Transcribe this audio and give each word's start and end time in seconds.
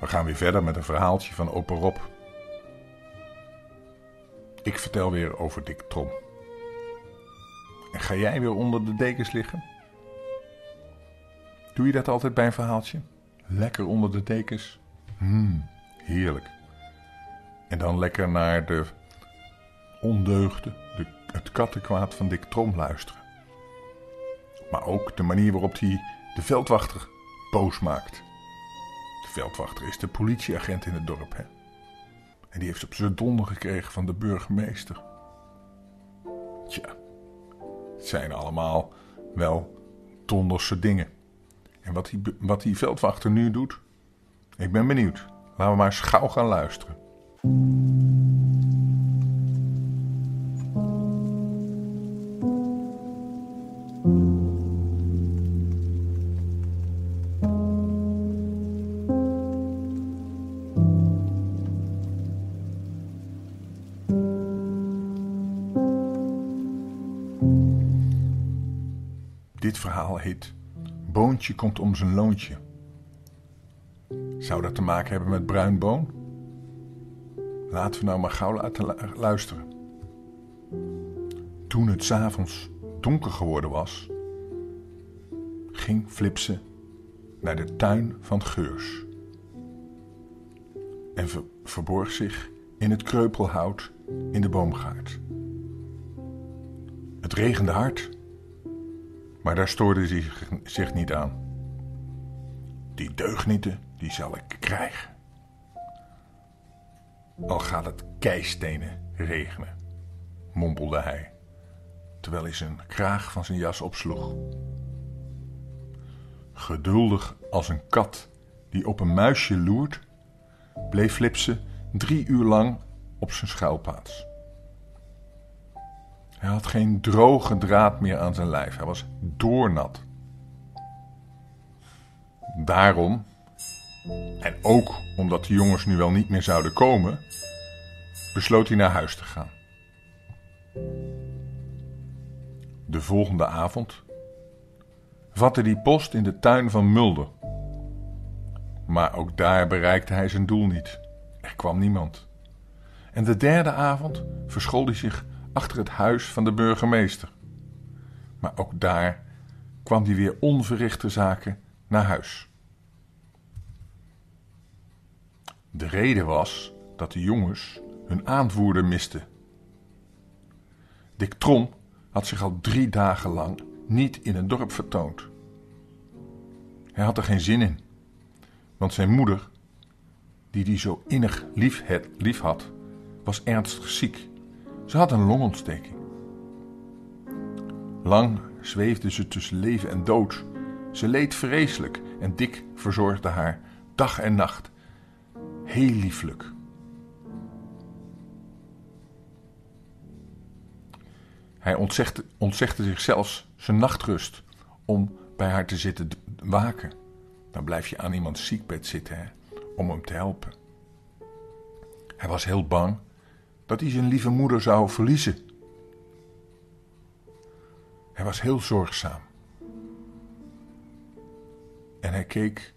We 0.00 0.06
gaan 0.06 0.24
weer 0.24 0.36
verder 0.36 0.62
met 0.62 0.76
een 0.76 0.84
verhaaltje 0.84 1.34
van 1.34 1.52
opa 1.52 1.74
Rob. 1.74 1.96
Ik 4.62 4.78
vertel 4.78 5.10
weer 5.10 5.38
over 5.38 5.64
Dick 5.64 5.82
Trom. 5.88 6.08
En 7.92 8.00
ga 8.00 8.14
jij 8.14 8.40
weer 8.40 8.54
onder 8.54 8.84
de 8.84 8.94
dekens 8.94 9.32
liggen? 9.32 9.64
Doe 11.74 11.86
je 11.86 11.92
dat 11.92 12.08
altijd 12.08 12.34
bij 12.34 12.46
een 12.46 12.52
verhaaltje? 12.52 13.00
Lekker 13.46 13.86
onder 13.86 14.10
de 14.10 14.22
dekens? 14.22 14.80
Hmm, 15.18 15.68
heerlijk. 15.98 16.50
En 17.68 17.78
dan 17.78 17.98
lekker 17.98 18.28
naar 18.28 18.66
de 18.66 18.84
ondeugden, 20.00 20.74
de, 20.96 21.06
het 21.32 21.52
kattenkwaad 21.52 22.14
van 22.14 22.28
Dick 22.28 22.44
Trom 22.44 22.76
luisteren. 22.76 23.22
Maar 24.70 24.84
ook 24.86 25.16
de 25.16 25.22
manier 25.22 25.52
waarop 25.52 25.78
hij 25.78 26.00
de 26.34 26.42
veldwachter 26.42 27.12
boos 27.54 27.80
maakt. 27.80 28.22
De 29.22 29.28
veldwachter 29.28 29.88
is 29.88 29.98
de 29.98 30.06
politieagent 30.06 30.86
in 30.86 30.92
het 30.92 31.06
dorp, 31.06 31.36
hè? 31.36 31.42
En 32.50 32.58
die 32.58 32.68
heeft 32.68 32.84
op 32.84 32.94
zijn 32.94 33.14
donder 33.14 33.46
gekregen 33.46 33.92
van 33.92 34.06
de 34.06 34.12
burgemeester. 34.12 35.02
Tja, 36.68 36.96
het 37.96 38.06
zijn 38.06 38.32
allemaal 38.32 38.92
wel 39.34 39.82
donderse 40.26 40.78
dingen. 40.78 41.08
En 41.80 41.92
wat 41.92 42.06
die, 42.06 42.22
wat 42.38 42.62
die 42.62 42.78
veldwachter 42.78 43.30
nu 43.30 43.50
doet, 43.50 43.80
ik 44.56 44.72
ben 44.72 44.86
benieuwd. 44.86 45.26
Laten 45.56 45.70
we 45.70 45.76
maar 45.76 45.86
eens 45.86 46.00
gauw 46.00 46.28
gaan 46.28 46.46
luisteren. 46.46 46.96
Dit 69.74 69.82
verhaal 69.82 70.16
heet 70.16 70.54
Boontje 71.12 71.54
komt 71.54 71.78
om 71.78 71.94
zijn 71.94 72.14
loontje. 72.14 72.56
Zou 74.38 74.62
dat 74.62 74.74
te 74.74 74.82
maken 74.82 75.10
hebben 75.10 75.30
met 75.30 75.46
bruin 75.46 75.78
boon? 75.78 76.10
Laten 77.70 78.00
we 78.00 78.06
nou 78.06 78.20
maar 78.20 78.30
gauw 78.30 78.54
laten 78.54 78.86
lu- 78.86 79.16
luisteren. 79.16 79.72
Toen 81.66 81.88
het 81.88 82.04
s'avonds 82.04 82.70
donker 83.00 83.30
geworden 83.30 83.70
was, 83.70 84.10
ging 85.70 86.10
Flipse 86.10 86.58
naar 87.40 87.56
de 87.56 87.76
tuin 87.76 88.14
van 88.20 88.42
Geurs. 88.42 89.04
En 91.14 91.28
ver- 91.28 91.44
verborg 91.64 92.10
zich 92.10 92.50
in 92.78 92.90
het 92.90 93.02
kreupelhout 93.02 93.92
in 94.32 94.40
de 94.40 94.48
boomgaard. 94.48 95.20
Het 97.20 97.32
regende 97.32 97.72
hard, 97.72 98.10
maar 99.44 99.54
daar 99.54 99.68
stoorde 99.68 100.08
hij 100.08 100.24
zich, 100.64 100.94
niet 100.94 101.12
aan. 101.12 101.32
Die 102.94 103.14
deugnieten, 103.14 103.78
die 103.96 104.12
zal 104.12 104.36
ik 104.36 104.56
krijgen. 104.60 105.10
Al 107.46 107.58
gaat 107.58 107.84
het 107.84 108.04
keistenen 108.18 109.12
regenen, 109.14 109.78
mompelde 110.52 111.00
hij, 111.00 111.32
terwijl 112.20 112.42
hij 112.42 112.52
zijn 112.52 112.80
kraag 112.86 113.32
van 113.32 113.44
zijn 113.44 113.58
jas 113.58 113.80
opsloeg. 113.80 114.34
Geduldig 116.52 117.36
als 117.50 117.68
een 117.68 117.88
kat 117.88 118.28
die 118.70 118.86
op 118.86 119.00
een 119.00 119.14
muisje 119.14 119.58
loert, 119.58 120.00
bleef 120.90 121.14
Flipse 121.14 121.60
drie 121.92 122.26
uur 122.26 122.44
lang 122.44 122.78
op 123.18 123.32
zijn 123.32 123.50
schuilplaats. 123.50 124.26
Hij 126.44 126.52
had 126.52 126.66
geen 126.66 127.00
droge 127.00 127.58
draad 127.58 128.00
meer 128.00 128.18
aan 128.18 128.34
zijn 128.34 128.48
lijf, 128.48 128.76
hij 128.76 128.86
was 128.86 129.04
doornat. 129.20 130.04
Daarom, 132.64 133.24
en 134.40 134.54
ook 134.62 134.94
omdat 135.16 135.44
de 135.44 135.54
jongens 135.54 135.86
nu 135.86 135.96
wel 135.96 136.10
niet 136.10 136.28
meer 136.28 136.42
zouden 136.42 136.72
komen, 136.72 137.18
besloot 138.34 138.68
hij 138.68 138.76
naar 138.76 138.90
huis 138.90 139.16
te 139.16 139.24
gaan. 139.24 139.48
De 142.86 143.00
volgende 143.00 143.46
avond 143.46 144.02
vatte 145.32 145.60
hij 145.60 145.76
post 145.76 146.14
in 146.14 146.22
de 146.22 146.38
tuin 146.38 146.70
van 146.70 146.92
Mulder. 146.92 147.28
Maar 148.86 149.16
ook 149.16 149.36
daar 149.36 149.66
bereikte 149.66 150.12
hij 150.12 150.28
zijn 150.28 150.46
doel 150.46 150.66
niet. 150.66 151.00
Er 151.40 151.56
kwam 151.56 151.78
niemand. 151.78 152.28
En 153.12 153.24
de 153.24 153.36
derde 153.36 153.72
avond 153.72 154.24
verschool 154.46 154.84
hij 154.84 154.94
zich 154.94 155.24
achter 155.54 155.78
het 155.78 155.88
huis 155.88 156.24
van 156.24 156.44
de 156.44 156.52
burgemeester. 156.52 157.32
Maar 158.40 158.52
ook 158.54 158.80
daar 158.80 159.22
kwam 159.82 160.04
hij 160.04 160.14
weer 160.14 160.36
onverrichte 160.40 161.08
zaken 161.08 161.60
naar 161.86 162.04
huis. 162.04 162.48
De 165.70 165.86
reden 165.86 166.26
was 166.26 166.72
dat 166.96 167.12
de 167.12 167.20
jongens 167.20 167.80
hun 168.06 168.26
aanvoerder 168.26 168.84
misten. 168.84 169.22
Dick 171.16 171.34
Trom 171.34 171.70
had 172.10 172.26
zich 172.26 172.42
al 172.42 172.58
drie 172.60 172.88
dagen 172.88 173.30
lang 173.30 173.62
niet 173.86 174.22
in 174.22 174.34
het 174.34 174.48
dorp 174.48 174.72
vertoond. 174.72 175.28
Hij 176.92 177.04
had 177.04 177.16
er 177.18 177.24
geen 177.24 177.40
zin 177.40 177.60
in, 177.60 177.78
want 178.76 178.92
zijn 178.92 179.10
moeder, 179.10 179.48
die 180.50 180.64
hij 180.64 180.78
zo 180.78 181.02
innig 181.06 181.44
lief, 181.54 181.84
lief 182.18 182.40
had, 182.40 182.70
was 183.24 183.42
ernstig 183.42 183.88
ziek. 183.88 184.28
Ze 184.86 184.96
had 184.96 185.12
een 185.12 185.24
longontsteking. 185.24 185.96
Lang 188.02 188.40
zweefde 188.60 189.10
ze 189.10 189.28
tussen 189.28 189.58
leven 189.58 189.90
en 189.90 190.04
dood. 190.04 190.44
Ze 190.92 191.08
leed 191.08 191.34
vreselijk 191.34 192.00
en 192.20 192.36
Dick 192.36 192.64
verzorgde 192.74 193.28
haar 193.28 193.60
dag 193.94 194.18
en 194.18 194.34
nacht. 194.34 194.70
Heel 195.64 195.94
lieflijk. 195.94 196.52
Hij 201.58 201.74
ontzegde, 201.74 202.24
ontzegde 202.38 202.94
zijn 203.56 203.78
nachtrust 203.78 204.42
om 204.84 205.16
bij 205.36 205.48
haar 205.48 205.66
te 205.66 205.76
zitten 205.76 206.08
waken. 206.42 206.92
Dan 207.50 207.64
blijf 207.64 207.86
je 207.86 207.98
aan 207.98 208.12
iemands 208.12 208.46
ziekbed 208.46 208.86
zitten 208.86 209.32
om 209.76 209.90
hem 209.90 210.04
te 210.04 210.12
helpen. 210.12 210.52
Hij 212.16 212.28
was 212.28 212.44
heel 212.44 212.66
bang 212.66 212.98
dat 213.66 213.80
hij 213.80 213.90
zijn 213.90 214.08
lieve 214.08 214.30
moeder 214.30 214.60
zou 214.60 214.88
verliezen. 214.88 215.36
Hij 218.12 218.24
was 218.24 218.40
heel 218.40 218.60
zorgzaam. 218.60 219.20
En 222.00 222.12
hij 222.12 222.24
keek 222.24 222.74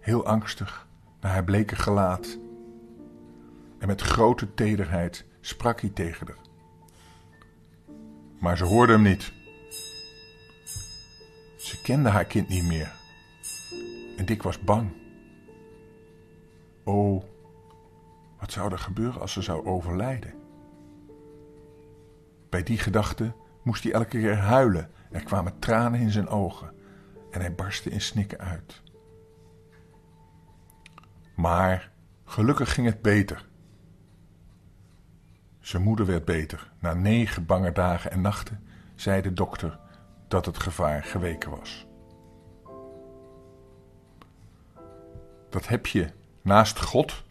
heel 0.00 0.26
angstig 0.26 0.86
naar 1.20 1.32
haar 1.32 1.44
bleke 1.44 1.76
gelaat. 1.76 2.38
En 3.78 3.86
met 3.86 4.00
grote 4.00 4.54
tederheid 4.54 5.24
sprak 5.40 5.80
hij 5.80 5.90
tegen 5.90 6.26
haar. 6.26 6.46
Maar 8.38 8.56
ze 8.56 8.64
hoorde 8.64 8.92
hem 8.92 9.02
niet. 9.02 9.32
Ze 11.56 11.80
kende 11.82 12.08
haar 12.08 12.24
kind 12.24 12.48
niet 12.48 12.64
meer. 12.64 12.92
En 14.16 14.24
Dick 14.24 14.42
was 14.42 14.60
bang. 14.60 14.90
Oh, 16.84 17.22
wat 18.48 18.56
zou 18.56 18.72
er 18.72 18.78
gebeuren 18.78 19.20
als 19.20 19.32
ze 19.32 19.42
zou 19.42 19.66
overlijden? 19.66 20.34
Bij 22.48 22.62
die 22.62 22.78
gedachte 22.78 23.34
moest 23.62 23.82
hij 23.82 23.92
elke 23.92 24.08
keer 24.08 24.36
huilen. 24.36 24.90
Er 25.10 25.24
kwamen 25.24 25.58
tranen 25.58 26.00
in 26.00 26.10
zijn 26.10 26.28
ogen 26.28 26.74
en 27.30 27.40
hij 27.40 27.54
barstte 27.54 27.90
in 27.90 28.00
snikken 28.00 28.38
uit. 28.38 28.82
Maar 31.34 31.90
gelukkig 32.24 32.74
ging 32.74 32.86
het 32.86 33.02
beter. 33.02 33.48
Zijn 35.60 35.82
moeder 35.82 36.06
werd 36.06 36.24
beter. 36.24 36.72
Na 36.78 36.94
negen 36.94 37.46
bange 37.46 37.72
dagen 37.72 38.10
en 38.10 38.20
nachten 38.20 38.66
zei 38.94 39.22
de 39.22 39.32
dokter 39.32 39.78
dat 40.28 40.46
het 40.46 40.58
gevaar 40.58 41.04
geweken 41.04 41.50
was. 41.50 41.86
Dat 45.50 45.68
heb 45.68 45.86
je 45.86 46.12
naast 46.42 46.82
God 46.82 47.26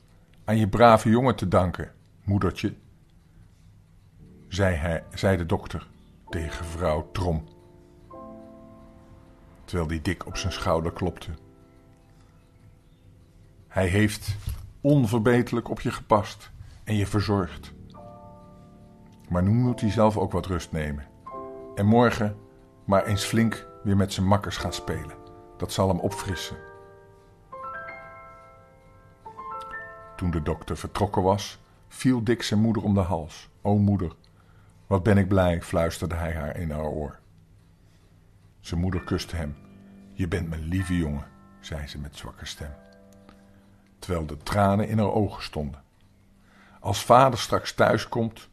aan 0.47 0.57
je 0.57 0.67
brave 0.67 1.09
jongen 1.09 1.35
te 1.35 1.47
danken, 1.47 1.91
moedertje, 2.23 2.73
zei, 4.47 4.75
hij, 4.75 5.03
zei 5.13 5.38
de 5.38 5.45
dokter 5.45 5.88
tegen 6.29 6.65
vrouw 6.65 7.09
Trom, 7.11 7.44
terwijl 9.65 9.88
die 9.88 10.01
dik 10.01 10.25
op 10.25 10.38
zijn 10.38 10.53
schouder 10.53 10.91
klopte. 10.91 11.31
Hij 13.67 13.88
heeft 13.88 14.35
onverbeterlijk 14.81 15.69
op 15.69 15.81
je 15.81 15.91
gepast 15.91 16.51
en 16.83 16.95
je 16.95 17.07
verzorgd. 17.07 17.73
Maar 19.29 19.44
nu 19.44 19.49
moet 19.49 19.81
hij 19.81 19.91
zelf 19.91 20.17
ook 20.17 20.31
wat 20.31 20.45
rust 20.45 20.71
nemen. 20.71 21.05
En 21.75 21.85
morgen 21.85 22.38
maar 22.85 23.05
eens 23.05 23.23
flink 23.23 23.67
weer 23.83 23.97
met 23.97 24.13
zijn 24.13 24.27
makkers 24.27 24.57
gaan 24.57 24.73
spelen. 24.73 25.15
Dat 25.57 25.71
zal 25.71 25.88
hem 25.88 25.99
opfrissen. 25.99 26.66
Toen 30.17 30.31
de 30.31 30.41
dokter 30.41 30.77
vertrokken 30.77 31.23
was, 31.23 31.59
viel 31.87 32.23
Dick 32.23 32.43
zijn 32.43 32.59
moeder 32.59 32.83
om 32.83 32.93
de 32.93 32.99
hals. 32.99 33.49
O 33.61 33.77
moeder, 33.77 34.15
wat 34.87 35.03
ben 35.03 35.17
ik 35.17 35.27
blij, 35.27 35.61
fluisterde 35.61 36.15
hij 36.15 36.33
haar 36.33 36.57
in 36.57 36.71
haar 36.71 36.85
oor. 36.85 37.19
Zijn 38.59 38.79
moeder 38.79 39.03
kuste 39.03 39.35
hem. 39.35 39.55
Je 40.13 40.27
bent 40.27 40.49
mijn 40.49 40.63
lieve 40.63 40.97
jongen, 40.97 41.27
zei 41.59 41.87
ze 41.87 41.99
met 41.99 42.17
zwakke 42.17 42.45
stem, 42.45 42.73
terwijl 43.99 44.25
de 44.25 44.37
tranen 44.37 44.87
in 44.87 44.97
haar 44.97 45.11
ogen 45.11 45.43
stonden. 45.43 45.83
Als 46.79 47.05
vader 47.05 47.39
straks 47.39 47.73
thuis 47.73 48.07
komt, 48.07 48.49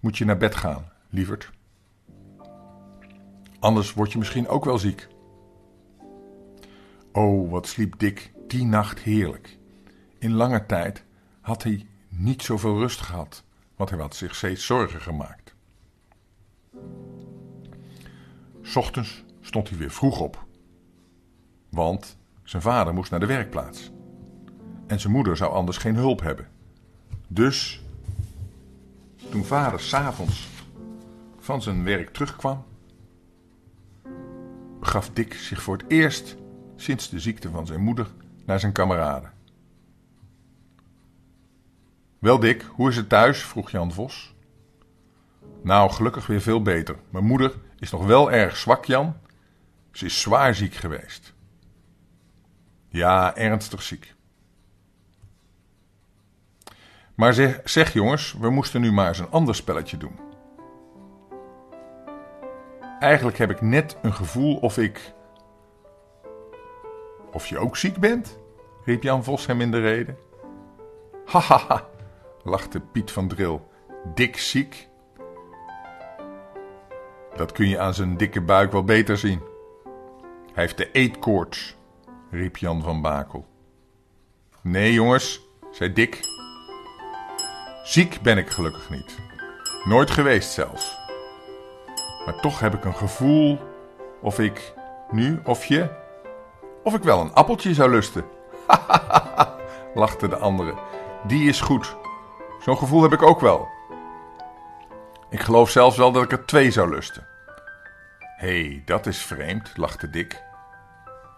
moet 0.00 0.18
je 0.18 0.24
naar 0.24 0.36
bed 0.36 0.54
gaan, 0.54 0.92
lieverd. 1.08 1.50
Anders 3.58 3.94
word 3.94 4.12
je 4.12 4.18
misschien 4.18 4.48
ook 4.48 4.64
wel 4.64 4.78
ziek. 4.78 5.08
Oh, 7.12 7.50
wat 7.50 7.66
sliep 7.66 7.98
Dick 7.98 8.32
die 8.46 8.64
nacht 8.64 8.98
heerlijk. 8.98 9.58
In 10.20 10.32
lange 10.32 10.66
tijd 10.66 11.04
had 11.40 11.62
hij 11.62 11.86
niet 12.08 12.42
zoveel 12.42 12.78
rust 12.78 13.00
gehad, 13.00 13.44
want 13.76 13.90
hij 13.90 13.98
had 13.98 14.16
zich 14.16 14.34
steeds 14.34 14.66
zorgen 14.66 15.00
gemaakt. 15.00 15.54
Ochtends 18.74 19.24
stond 19.40 19.68
hij 19.68 19.78
weer 19.78 19.90
vroeg 19.90 20.20
op, 20.20 20.44
want 21.68 22.18
zijn 22.42 22.62
vader 22.62 22.94
moest 22.94 23.10
naar 23.10 23.20
de 23.20 23.26
werkplaats. 23.26 23.90
En 24.86 25.00
zijn 25.00 25.12
moeder 25.12 25.36
zou 25.36 25.52
anders 25.52 25.76
geen 25.76 25.94
hulp 25.94 26.20
hebben. 26.20 26.48
Dus 27.28 27.82
toen 29.30 29.44
vader 29.44 29.80
s'avonds 29.80 30.48
van 31.38 31.62
zijn 31.62 31.84
werk 31.84 32.12
terugkwam, 32.12 32.64
begaf 34.80 35.10
Dick 35.10 35.34
zich 35.34 35.62
voor 35.62 35.76
het 35.76 35.90
eerst 35.90 36.36
sinds 36.76 37.08
de 37.08 37.20
ziekte 37.20 37.50
van 37.50 37.66
zijn 37.66 37.80
moeder 37.80 38.10
naar 38.44 38.60
zijn 38.60 38.72
kameraden. 38.72 39.38
Wel 42.20 42.38
Dick, 42.38 42.62
hoe 42.62 42.88
is 42.88 42.96
het 42.96 43.08
thuis? 43.08 43.42
vroeg 43.42 43.70
Jan 43.70 43.92
Vos. 43.92 44.34
Nou, 45.62 45.90
gelukkig 45.90 46.26
weer 46.26 46.40
veel 46.40 46.62
beter. 46.62 46.96
Mijn 47.10 47.24
moeder 47.24 47.54
is 47.78 47.90
nog 47.90 48.06
wel 48.06 48.30
erg 48.30 48.56
zwak, 48.56 48.84
Jan. 48.84 49.16
Ze 49.92 50.04
is 50.04 50.20
zwaar 50.20 50.54
ziek 50.54 50.74
geweest. 50.74 51.34
Ja, 52.88 53.36
ernstig 53.36 53.82
ziek. 53.82 54.14
Maar 57.14 57.34
zeg, 57.34 57.60
zeg 57.64 57.92
jongens, 57.92 58.32
we 58.32 58.50
moesten 58.50 58.80
nu 58.80 58.92
maar 58.92 59.08
eens 59.08 59.18
een 59.18 59.30
ander 59.30 59.54
spelletje 59.54 59.96
doen. 59.96 60.18
Eigenlijk 62.98 63.38
heb 63.38 63.50
ik 63.50 63.60
net 63.60 63.96
een 64.02 64.14
gevoel 64.14 64.56
of 64.56 64.78
ik. 64.78 65.12
Of 67.32 67.46
je 67.46 67.58
ook 67.58 67.76
ziek 67.76 67.98
bent? 67.98 68.38
riep 68.84 69.02
Jan 69.02 69.24
Vos 69.24 69.46
hem 69.46 69.60
in 69.60 69.70
de 69.70 69.80
reden. 69.80 70.18
Hahaha, 71.26 71.89
lachte 72.42 72.80
Piet 72.80 73.10
van 73.10 73.28
Dril. 73.28 73.70
Dik 74.14 74.36
ziek? 74.36 74.88
Dat 77.36 77.52
kun 77.52 77.68
je 77.68 77.78
aan 77.78 77.94
zijn 77.94 78.16
dikke 78.16 78.40
buik 78.40 78.72
wel 78.72 78.84
beter 78.84 79.18
zien. 79.18 79.40
Hij 80.52 80.62
heeft 80.64 80.76
de 80.76 80.90
eetkoorts, 80.90 81.76
riep 82.30 82.56
Jan 82.56 82.82
van 82.82 83.02
Bakel. 83.02 83.46
Nee, 84.62 84.92
jongens, 84.92 85.40
zei 85.70 85.92
Dick. 85.92 86.20
Ziek 87.82 88.20
ben 88.22 88.38
ik 88.38 88.50
gelukkig 88.50 88.90
niet. 88.90 89.18
Nooit 89.84 90.10
geweest 90.10 90.50
zelfs. 90.50 90.98
Maar 92.24 92.40
toch 92.40 92.60
heb 92.60 92.74
ik 92.74 92.84
een 92.84 92.94
gevoel 92.94 93.58
of 94.20 94.38
ik 94.38 94.74
nu 95.10 95.40
of 95.44 95.64
je. 95.64 95.88
of 96.82 96.94
ik 96.94 97.02
wel 97.02 97.20
een 97.20 97.32
appeltje 97.32 97.74
zou 97.74 97.90
lusten. 97.90 98.24
lachte 99.94 100.28
de 100.28 100.36
andere. 100.36 100.74
Die 101.26 101.48
is 101.48 101.60
goed. 101.60 101.96
Zo'n 102.60 102.78
gevoel 102.78 103.02
heb 103.02 103.12
ik 103.12 103.22
ook 103.22 103.40
wel. 103.40 103.68
Ik 105.30 105.40
geloof 105.40 105.70
zelfs 105.70 105.96
wel 105.96 106.12
dat 106.12 106.22
ik 106.22 106.32
er 106.32 106.46
twee 106.46 106.70
zou 106.70 106.90
lusten. 106.90 107.26
Hé, 108.36 108.62
hey, 108.62 108.82
dat 108.84 109.06
is 109.06 109.22
vreemd, 109.22 109.76
lachte 109.76 110.10
Dick. 110.10 110.42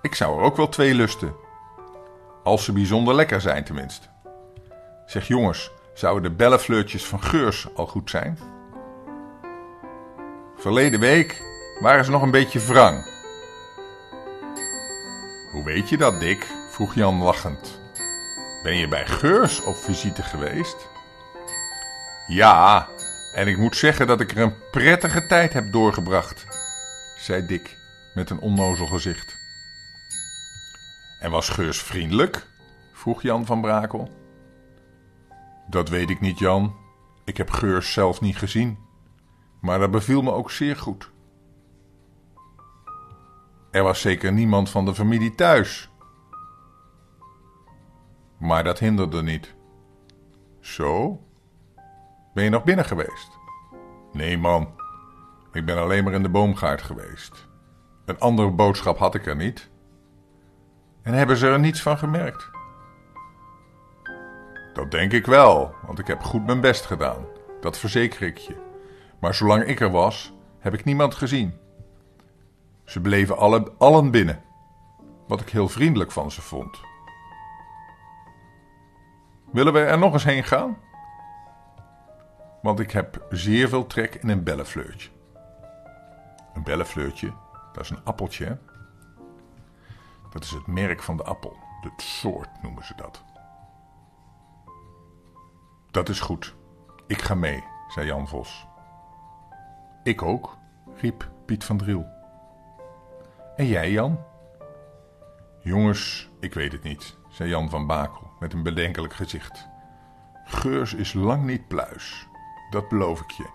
Ik 0.01 0.15
zou 0.15 0.39
er 0.39 0.45
ook 0.45 0.57
wel 0.57 0.69
twee 0.69 0.95
lusten. 0.95 1.35
Als 2.43 2.65
ze 2.65 2.73
bijzonder 2.73 3.15
lekker 3.15 3.41
zijn, 3.41 3.65
tenminste. 3.65 4.07
Zeg 5.07 5.29
jongens, 5.29 5.71
zouden 5.95 6.23
de 6.23 6.37
bellenfleurtjes 6.37 7.07
van 7.07 7.23
Geurs 7.23 7.69
al 7.75 7.87
goed 7.87 8.11
zijn? 8.11 8.39
Verleden 10.57 11.01
week 11.01 11.43
waren 11.81 12.05
ze 12.05 12.11
nog 12.11 12.23
een 12.23 12.31
beetje 12.31 12.61
wrang. 12.61 13.05
Hoe 15.53 15.65
weet 15.65 15.89
je 15.89 15.97
dat, 15.97 16.21
Dick? 16.21 16.47
vroeg 16.71 16.95
Jan 16.95 17.23
lachend. 17.23 17.81
Ben 18.63 18.77
je 18.77 18.89
bij 18.89 19.07
Geurs 19.07 19.63
op 19.63 19.77
visite 19.77 20.23
geweest? 20.23 20.92
Ja, 22.27 22.89
en 23.35 23.49
ik 23.49 23.59
moet 23.59 23.77
zeggen 23.77 24.07
dat 24.07 24.21
ik 24.21 24.31
er 24.31 24.39
een 24.39 24.55
prettige 24.71 25.27
tijd 25.27 25.53
heb 25.53 25.73
doorgebracht, 25.73 26.47
zei 27.19 27.47
Dick 27.47 27.77
met 28.15 28.31
een 28.31 28.41
onnozel 28.41 28.87
gezicht. 28.87 29.37
En 31.21 31.31
was 31.31 31.49
Geurs 31.49 31.83
vriendelijk? 31.83 32.47
vroeg 32.93 33.23
Jan 33.23 33.47
van 33.47 33.61
Brakel. 33.61 34.11
Dat 35.69 35.89
weet 35.89 36.11
ik 36.11 36.21
niet, 36.21 36.39
Jan. 36.39 36.77
Ik 37.25 37.37
heb 37.37 37.51
Geurs 37.51 37.93
zelf 37.93 38.21
niet 38.21 38.37
gezien. 38.37 38.79
Maar 39.61 39.79
dat 39.79 39.91
beviel 39.91 40.23
me 40.23 40.33
ook 40.33 40.51
zeer 40.51 40.77
goed. 40.77 41.11
Er 43.71 43.83
was 43.83 44.01
zeker 44.01 44.33
niemand 44.33 44.71
van 44.71 44.85
de 44.85 44.95
familie 44.95 45.35
thuis. 45.35 45.91
Maar 48.39 48.65
dat 48.65 48.79
hinderde 48.79 49.23
niet. 49.23 49.55
Zo? 50.61 51.21
Ben 52.35 52.45
je 52.45 52.51
nog 52.51 52.65
binnen 52.65 52.85
geweest? 52.85 53.39
Nee, 54.13 54.39
man. 54.39 54.75
Ik 55.53 55.65
ben 55.65 55.79
alleen 55.79 56.05
maar 56.05 56.13
in 56.13 56.23
de 56.23 56.29
boomgaard 56.29 56.83
geweest. 56.83 57.49
Een 58.05 58.19
andere 58.19 58.51
boodschap 58.51 58.99
had 58.99 59.15
ik 59.15 59.27
er 59.27 59.37
niet. 59.37 59.71
En 61.03 61.13
hebben 61.13 61.37
ze 61.37 61.47
er 61.47 61.59
niets 61.59 61.83
van 61.83 61.99
gemerkt? 61.99 62.51
Dat 64.73 64.91
denk 64.91 65.13
ik 65.13 65.27
wel, 65.27 65.75
want 65.87 65.99
ik 65.99 66.07
heb 66.07 66.23
goed 66.23 66.47
mijn 66.47 66.61
best 66.61 66.85
gedaan. 66.85 67.27
Dat 67.61 67.79
verzeker 67.79 68.23
ik 68.23 68.37
je. 68.37 68.57
Maar 69.21 69.35
zolang 69.35 69.65
ik 69.65 69.81
er 69.81 69.91
was, 69.91 70.33
heb 70.59 70.75
ik 70.75 70.85
niemand 70.85 71.15
gezien. 71.15 71.55
Ze 72.85 73.01
bleven 73.01 73.37
alle, 73.37 73.73
allen 73.79 74.11
binnen, 74.11 74.43
wat 75.27 75.41
ik 75.41 75.49
heel 75.49 75.69
vriendelijk 75.69 76.13
van 76.13 76.31
ze 76.31 76.43
vond. 76.43 76.81
Willen 79.53 79.73
we 79.73 79.81
er 79.81 79.99
nog 79.99 80.13
eens 80.13 80.25
heen 80.25 80.45
gaan? 80.45 80.77
Want 82.63 82.81
ik 82.81 82.91
heb 82.91 83.27
zeer 83.31 83.69
veel 83.69 83.87
trek 83.87 84.15
in 84.15 84.29
een 84.29 84.43
bellenfleurtje. 84.43 85.11
Een 86.55 86.63
bellenfleurtje, 86.63 87.33
dat 87.73 87.83
is 87.85 87.91
een 87.91 88.05
appeltje. 88.05 88.45
Hè? 88.45 88.55
Dat 90.31 90.45
is 90.45 90.51
het 90.51 90.67
merk 90.67 91.03
van 91.03 91.17
de 91.17 91.23
appel. 91.23 91.57
Het 91.81 92.03
soort 92.03 92.63
noemen 92.63 92.85
ze 92.85 92.95
dat. 92.97 93.23
Dat 95.91 96.09
is 96.09 96.21
goed. 96.21 96.55
Ik 97.07 97.23
ga 97.23 97.35
mee, 97.35 97.65
zei 97.89 98.07
Jan 98.07 98.29
Vos. 98.29 98.67
Ik 100.03 100.23
ook, 100.23 100.57
riep 100.97 101.31
Piet 101.45 101.65
van 101.65 101.77
Driel. 101.77 102.07
En 103.57 103.67
jij, 103.67 103.91
Jan? 103.91 104.19
Jongens, 105.61 106.31
ik 106.41 106.55
weet 106.55 106.73
het 106.73 106.83
niet, 106.83 107.17
zei 107.29 107.49
Jan 107.49 107.71
van 107.71 107.87
Bakel 107.87 108.31
met 108.39 108.53
een 108.53 108.63
bedenkelijk 108.63 109.15
gezicht. 109.15 109.69
Geurs 110.45 110.95
is 110.95 111.13
lang 111.13 111.45
niet 111.45 111.69
pluis, 111.69 112.29
dat 112.73 112.89
beloof 112.89 113.21
ik 113.21 113.31
je. 113.31 113.47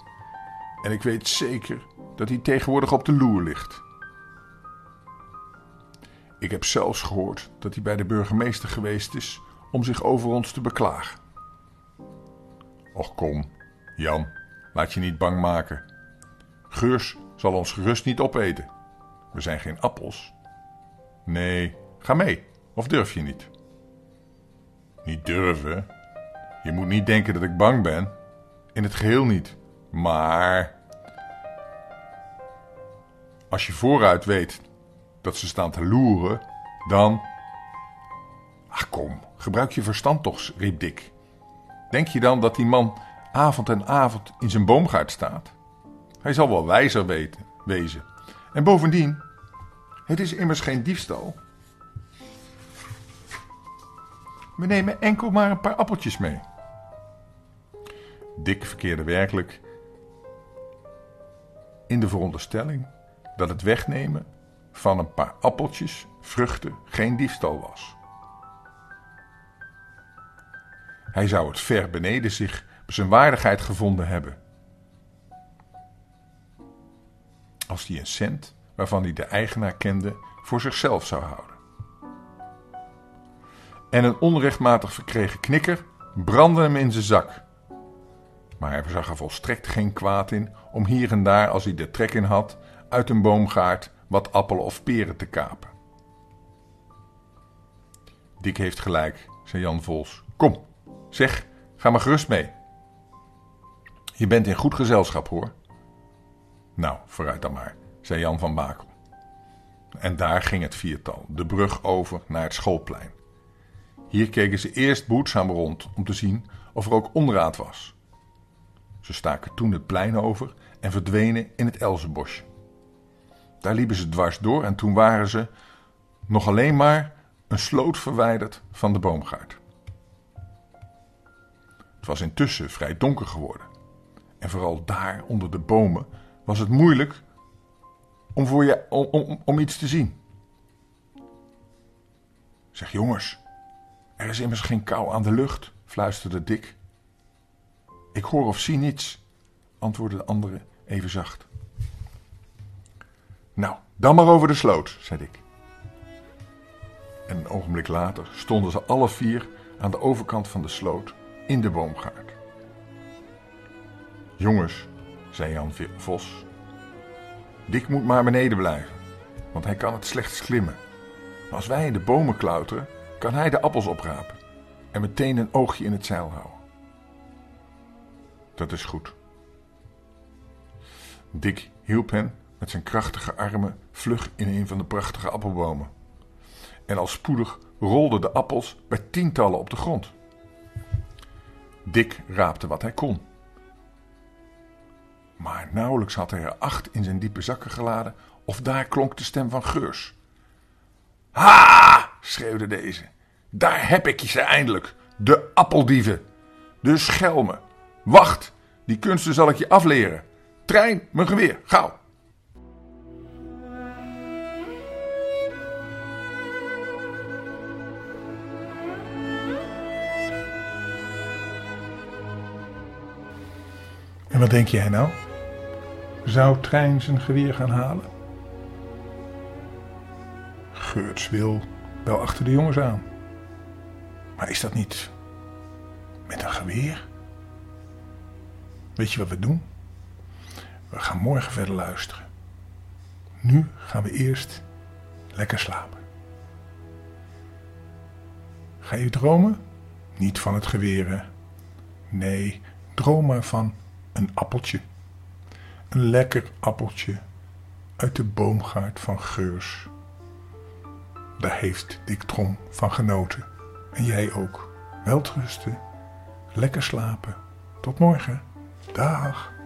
En 0.82 0.92
ik 0.92 1.04
weet 1.04 1.28
zeker 1.28 1.82
dat 2.16 2.30
hij 2.30 2.38
tegenwoordig 2.38 2.92
op 2.92 3.06
de 3.06 3.12
loer 3.12 3.44
ligt. 3.44 3.82
Ik 6.40 6.52
heb 6.52 6.64
zelfs 6.64 7.02
gehoord 7.02 7.50
dat 7.60 7.74
hij 7.74 7.84
bij 7.84 7.96
de 7.96 8.06
burgemeester 8.06 8.70
geweest 8.70 9.16
is 9.16 9.42
om 9.72 9.84
zich 9.84 10.04
over 10.04 10.30
ons 10.30 10.52
te 10.52 10.62
beklagen. 10.62 11.20
Och 12.94 13.16
kom, 13.16 13.52
Jan, 13.96 14.28
laat 14.74 14.94
je 14.94 15.00
niet 15.00 15.18
bang 15.18 15.40
maken. 15.40 15.84
Geurs 16.70 17.18
zal 17.36 17.54
ons 17.54 17.72
gerust 17.72 18.06
niet 18.06 18.20
opeten. 18.20 18.70
We 19.34 19.42
zijn 19.42 19.60
geen 19.60 19.80
appels. 19.80 20.34
Nee, 21.26 21.76
ga 22.00 22.14
mee, 22.14 22.44
of 22.74 22.88
durf 22.88 23.14
je 23.14 23.22
niet? 23.22 23.50
Niet 25.06 25.26
durven? 25.26 25.88
Je 26.64 26.72
moet 26.72 26.88
niet 26.88 27.06
denken 27.06 27.34
dat 27.34 27.44
ik 27.44 27.58
bang 27.58 27.84
ben 27.84 28.17
in 28.78 28.84
het 28.84 28.96
geheel 28.96 29.26
niet. 29.26 29.56
Maar 29.90 30.76
als 33.50 33.68
je 33.68 33.74
vooruit 33.74 34.26
weet 34.26 34.62
dat 35.22 35.38
ze 35.38 35.48
staan 35.48 35.72
te 35.72 35.86
loeren, 35.86 36.42
dan. 36.88 37.22
Ach 38.68 38.90
kom, 38.90 39.20
gebruik 39.38 39.72
je 39.72 39.82
verstand 39.82 40.24
toch, 40.24 40.52
riep 40.58 40.80
Dick. 40.80 41.12
Denk 41.90 42.08
je 42.08 42.20
dan 42.20 42.42
dat 42.42 42.56
die 42.56 42.66
man 42.66 42.98
avond 43.32 43.70
en 43.70 43.88
avond 43.88 44.32
in 44.40 44.50
zijn 44.50 44.66
boomgaard 44.66 45.12
staat? 45.12 45.52
Hij 46.22 46.34
zal 46.34 46.50
wel 46.50 46.66
wijzer 46.66 47.06
weten, 47.06 47.46
wezen. 47.66 48.04
En 48.54 48.64
bovendien, 48.64 49.22
het 50.06 50.20
is 50.20 50.34
immers 50.34 50.60
geen 50.60 50.84
diefstal. 50.84 51.36
We 54.56 54.66
nemen 54.66 55.02
enkel 55.02 55.30
maar 55.30 55.52
een 55.52 55.62
paar 55.62 55.76
appeltjes 55.76 56.18
mee. 56.18 56.40
Dick 58.38 58.66
verkeerde 58.66 59.04
werkelijk 59.04 59.62
in 61.88 62.00
de 62.00 62.08
veronderstelling 62.08 62.88
dat 63.36 63.50
het 63.50 63.62
wegnemen 63.62 64.26
van 64.72 65.00
een 65.00 65.14
paar 65.14 65.34
appeltjes, 65.40 66.08
vruchten, 66.22 66.76
geen 66.86 67.18
diefstal 67.18 67.60
was. 67.60 67.96
Hij 71.12 71.28
zou 71.28 71.48
het 71.48 71.60
ver 71.60 71.90
beneden 71.90 72.32
zich 72.32 72.66
zijn 72.88 73.08
waardigheid 73.08 73.62
gevonden 73.62 74.08
hebben. 74.08 74.38
Als 77.68 77.88
hij 77.88 78.00
een 78.00 78.08
cent, 78.08 78.56
waarvan 78.76 79.04
hij 79.04 79.14
de 79.14 79.24
eigenaar 79.24 79.78
kende, 79.78 80.16
voor 80.44 80.62
zichzelf 80.62 81.06
zou 81.06 81.24
houden. 81.24 81.56
En 83.90 84.04
een 84.04 84.20
onrechtmatig 84.20 84.94
verkregen 84.94 85.40
knikker 85.40 85.86
brandde 86.16 86.62
hem 86.62 86.76
in 86.76 86.92
zijn 86.92 87.04
zak. 87.04 87.46
Maar 88.58 88.72
hij 88.72 88.84
zag 88.88 89.10
er 89.10 89.18
volstrekt 89.18 89.68
geen 89.68 89.94
kwaad 89.94 90.32
in 90.32 90.50
om 90.72 90.86
hier 90.86 91.12
en 91.12 91.24
daar, 91.24 91.50
als 91.50 91.64
hij 91.64 91.74
de 91.74 91.92
trek 91.92 92.14
in 92.14 92.24
had, 92.24 92.58
uit 92.90 93.10
een 93.10 93.22
boomgaard 93.22 93.92
wat 94.08 94.32
appelen 94.32 94.64
of 94.64 94.84
peren 94.84 95.18
te 95.18 95.26
kapen. 95.26 95.70
Dick 98.42 98.58
heeft 98.58 98.80
gelijk, 98.80 99.28
zei 99.44 99.64
Jan 99.64 99.84
Vols. 99.84 100.24
Kom, 100.36 100.66
zeg, 101.10 101.46
ga 101.76 101.90
maar 101.90 102.02
gerust 102.02 102.28
mee. 102.28 102.52
Je 104.14 104.28
bent 104.28 104.48
in 104.48 104.56
goed 104.56 104.74
gezelschap, 104.74 105.28
hoor. 105.28 105.54
Nou, 106.74 106.98
vooruit 107.06 107.42
dan 107.42 107.54
maar, 107.54 107.76
zei 108.02 108.20
Jan 108.20 108.40
van 108.40 108.56
Bakel. 108.56 108.88
En 110.00 110.16
daar 110.16 110.42
ging 110.42 110.64
het 110.64 110.76
viertal, 110.76 111.26
de 111.28 111.46
brug 111.46 111.84
over 111.84 112.22
naar 112.28 112.44
het 112.44 112.54
schoolplein. 112.54 113.12
Hier 114.08 114.30
keken 114.30 114.60
ze 114.60 114.72
eerst 114.72 115.08
behoedzaam 115.08 115.52
rond 115.52 115.90
om 115.96 116.04
te 116.04 116.14
zien 116.14 116.46
of 116.74 116.86
er 116.86 116.94
ook 116.94 117.10
onraad 117.14 117.58
was. 117.58 117.97
Ze 119.02 119.14
staken 119.14 119.54
toen 119.54 119.72
het 119.72 119.86
plein 119.86 120.18
over 120.18 120.54
en 120.80 120.92
verdwenen 120.92 121.48
in 121.56 121.66
het 121.66 121.78
elzenbosje. 121.78 122.44
Daar 123.60 123.74
liepen 123.74 123.96
ze 123.96 124.10
dwars 124.10 124.40
door 124.40 124.64
en 124.64 124.76
toen 124.76 124.94
waren 124.94 125.28
ze 125.28 125.48
nog 126.26 126.48
alleen 126.48 126.76
maar 126.76 127.14
een 127.48 127.60
sloot 127.60 127.98
verwijderd 127.98 128.62
van 128.72 128.94
de 128.94 129.00
boomgaard. 129.00 129.58
Het 131.98 132.06
was 132.06 132.22
intussen 132.22 132.70
vrij 132.70 132.98
donker 132.98 133.26
geworden. 133.26 133.68
En 134.40 134.50
vooral 134.50 134.86
daar 134.86 135.24
onder 135.28 135.52
de 135.52 135.60
bomen 135.60 136.06
was 136.46 136.60
het 136.60 136.70
moeilijk 136.70 137.22
om, 138.34 138.46
voor 138.46 138.66
je, 138.66 138.86
om, 138.90 139.08
om, 139.12 139.42
om 139.46 139.60
iets 139.60 139.78
te 139.78 139.88
zien. 139.88 140.16
Zeg 142.72 142.92
jongens, 142.92 143.40
er 144.16 144.30
is 144.30 144.40
immers 144.40 144.62
geen 144.62 144.84
kou 144.84 145.14
aan 145.14 145.24
de 145.24 145.32
lucht, 145.32 145.74
fluisterde 145.86 146.44
Dick. 146.44 146.76
Ik 148.18 148.24
hoor 148.24 148.46
of 148.46 148.60
zie 148.60 148.78
niets, 148.78 149.26
antwoordde 149.80 150.18
de 150.18 150.26
andere 150.26 150.62
even 150.86 151.10
zacht. 151.10 151.46
Nou, 153.54 153.76
dan 153.96 154.16
maar 154.16 154.28
over 154.28 154.48
de 154.48 154.54
sloot, 154.54 154.98
zei 155.00 155.22
ik. 155.22 155.40
En 157.28 157.38
een 157.38 157.48
ogenblik 157.48 157.88
later 157.88 158.30
stonden 158.34 158.72
ze 158.72 158.84
alle 158.84 159.10
vier 159.10 159.48
aan 159.80 159.92
de 159.92 160.00
overkant 160.00 160.48
van 160.48 160.62
de 160.62 160.68
sloot 160.68 161.14
in 161.48 161.62
de 161.62 161.70
boomgaard. 161.70 162.32
Jongens, 164.36 164.88
zei 165.32 165.54
Jan 165.54 165.74
Vos, 165.98 166.46
Dick 167.66 167.88
moet 167.88 168.06
maar 168.06 168.24
beneden 168.24 168.58
blijven, 168.58 168.96
want 169.54 169.66
hij 169.66 169.76
kan 169.76 169.94
het 169.94 170.06
slechts 170.06 170.42
klimmen. 170.42 170.76
Maar 171.44 171.56
als 171.56 171.68
wij 171.68 171.86
in 171.86 171.94
de 171.94 172.00
bomen 172.00 172.38
klauteren, 172.38 172.88
kan 173.20 173.34
hij 173.34 173.50
de 173.50 173.62
appels 173.62 173.88
oprapen 173.88 174.36
en 174.92 175.02
meteen 175.02 175.38
een 175.38 175.54
oogje 175.54 175.86
in 175.86 175.92
het 175.92 176.06
zeil 176.06 176.30
houden. 176.32 176.57
Dat 178.58 178.72
is 178.72 178.86
goed. 178.86 179.14
Dick 181.32 181.70
hielp 181.84 182.10
hen 182.10 182.36
met 182.58 182.70
zijn 182.70 182.84
krachtige 182.84 183.36
armen 183.36 183.80
vlug 183.92 184.30
in 184.36 184.48
een 184.48 184.68
van 184.68 184.78
de 184.78 184.84
prachtige 184.84 185.30
appelbomen. 185.30 185.90
En 186.86 186.98
al 186.98 187.08
spoedig 187.08 187.60
rolden 187.80 188.22
de 188.22 188.32
appels 188.32 188.78
bij 188.88 188.98
tientallen 189.10 189.60
op 189.60 189.70
de 189.70 189.76
grond. 189.76 190.12
Dick 191.84 192.22
raapte 192.28 192.68
wat 192.68 192.82
hij 192.82 192.92
kon. 192.92 193.22
Maar 195.36 195.70
nauwelijks 195.72 196.16
had 196.16 196.32
hij 196.32 196.42
er 196.42 196.56
acht 196.56 196.90
in 196.92 197.04
zijn 197.04 197.20
diepe 197.20 197.42
zakken 197.42 197.72
geladen, 197.72 198.16
of 198.46 198.62
daar 198.62 198.86
klonk 198.86 199.18
de 199.18 199.24
stem 199.24 199.50
van 199.50 199.64
Geurs. 199.64 200.16
Ha! 201.32 202.10
schreeuwde 202.22 202.68
deze. 202.68 203.06
Daar 203.50 203.90
heb 203.90 204.08
ik 204.08 204.20
je 204.20 204.28
ze 204.28 204.42
eindelijk, 204.42 204.96
de 205.18 205.52
appeldieven, 205.54 206.26
de 206.80 206.98
schelmen. 206.98 207.66
Wacht, 208.08 208.54
die 208.86 209.00
kunsten 209.00 209.34
zal 209.34 209.50
ik 209.50 209.56
je 209.56 209.70
afleren. 209.70 210.24
Trein, 210.66 211.02
mijn 211.12 211.28
geweer, 211.28 211.60
gauw. 211.64 212.00
En 224.28 224.40
wat 224.40 224.50
denk 224.50 224.68
jij 224.68 224.90
nou? 224.90 225.10
Zou 226.26 226.60
Trein 226.60 227.02
zijn 227.02 227.22
geweer 227.22 227.54
gaan 227.54 227.70
halen? 227.70 228.06
Geurts 230.72 231.30
wil 231.30 231.62
wel 232.04 232.20
achter 232.22 232.46
de 232.46 232.52
jongens 232.52 232.80
aan. 232.80 233.04
Maar 234.38 234.50
is 234.50 234.60
dat 234.60 234.74
niet 234.74 235.10
met 236.28 236.44
een 236.44 236.52
geweer? 236.52 237.08
Weet 238.98 239.12
je 239.12 239.20
wat 239.20 239.28
we 239.28 239.40
doen? 239.40 239.62
We 240.90 241.00
gaan 241.00 241.18
morgen 241.18 241.52
verder 241.52 241.76
luisteren. 241.76 242.26
Nu 243.40 243.68
gaan 243.78 244.04
we 244.04 244.12
eerst 244.12 244.64
lekker 245.34 245.60
slapen. 245.60 246.00
Ga 248.80 248.96
je 248.96 249.10
dromen? 249.10 249.58
Niet 250.18 250.40
van 250.40 250.54
het 250.54 250.68
geweer, 250.68 251.30
Nee, 252.10 252.62
droom 252.94 253.26
maar 253.26 253.44
van 253.44 253.74
een 254.14 254.30
appeltje. 254.34 254.80
Een 255.90 256.10
lekker 256.10 256.52
appeltje 256.60 257.20
uit 257.96 258.16
de 258.16 258.24
boomgaard 258.24 259.00
van 259.00 259.20
Geurs. 259.20 259.88
Daar 261.40 261.58
heeft 261.58 262.00
Dick 262.06 262.24
Trom 262.24 262.58
van 262.70 262.92
genoten. 262.92 263.46
En 263.94 264.04
jij 264.04 264.32
ook. 264.32 264.72
Welterusten. 265.06 265.80
Lekker 266.54 266.84
slapen. 266.84 267.36
Tot 267.82 268.00
morgen. 268.00 268.47
Dag. 268.98 269.57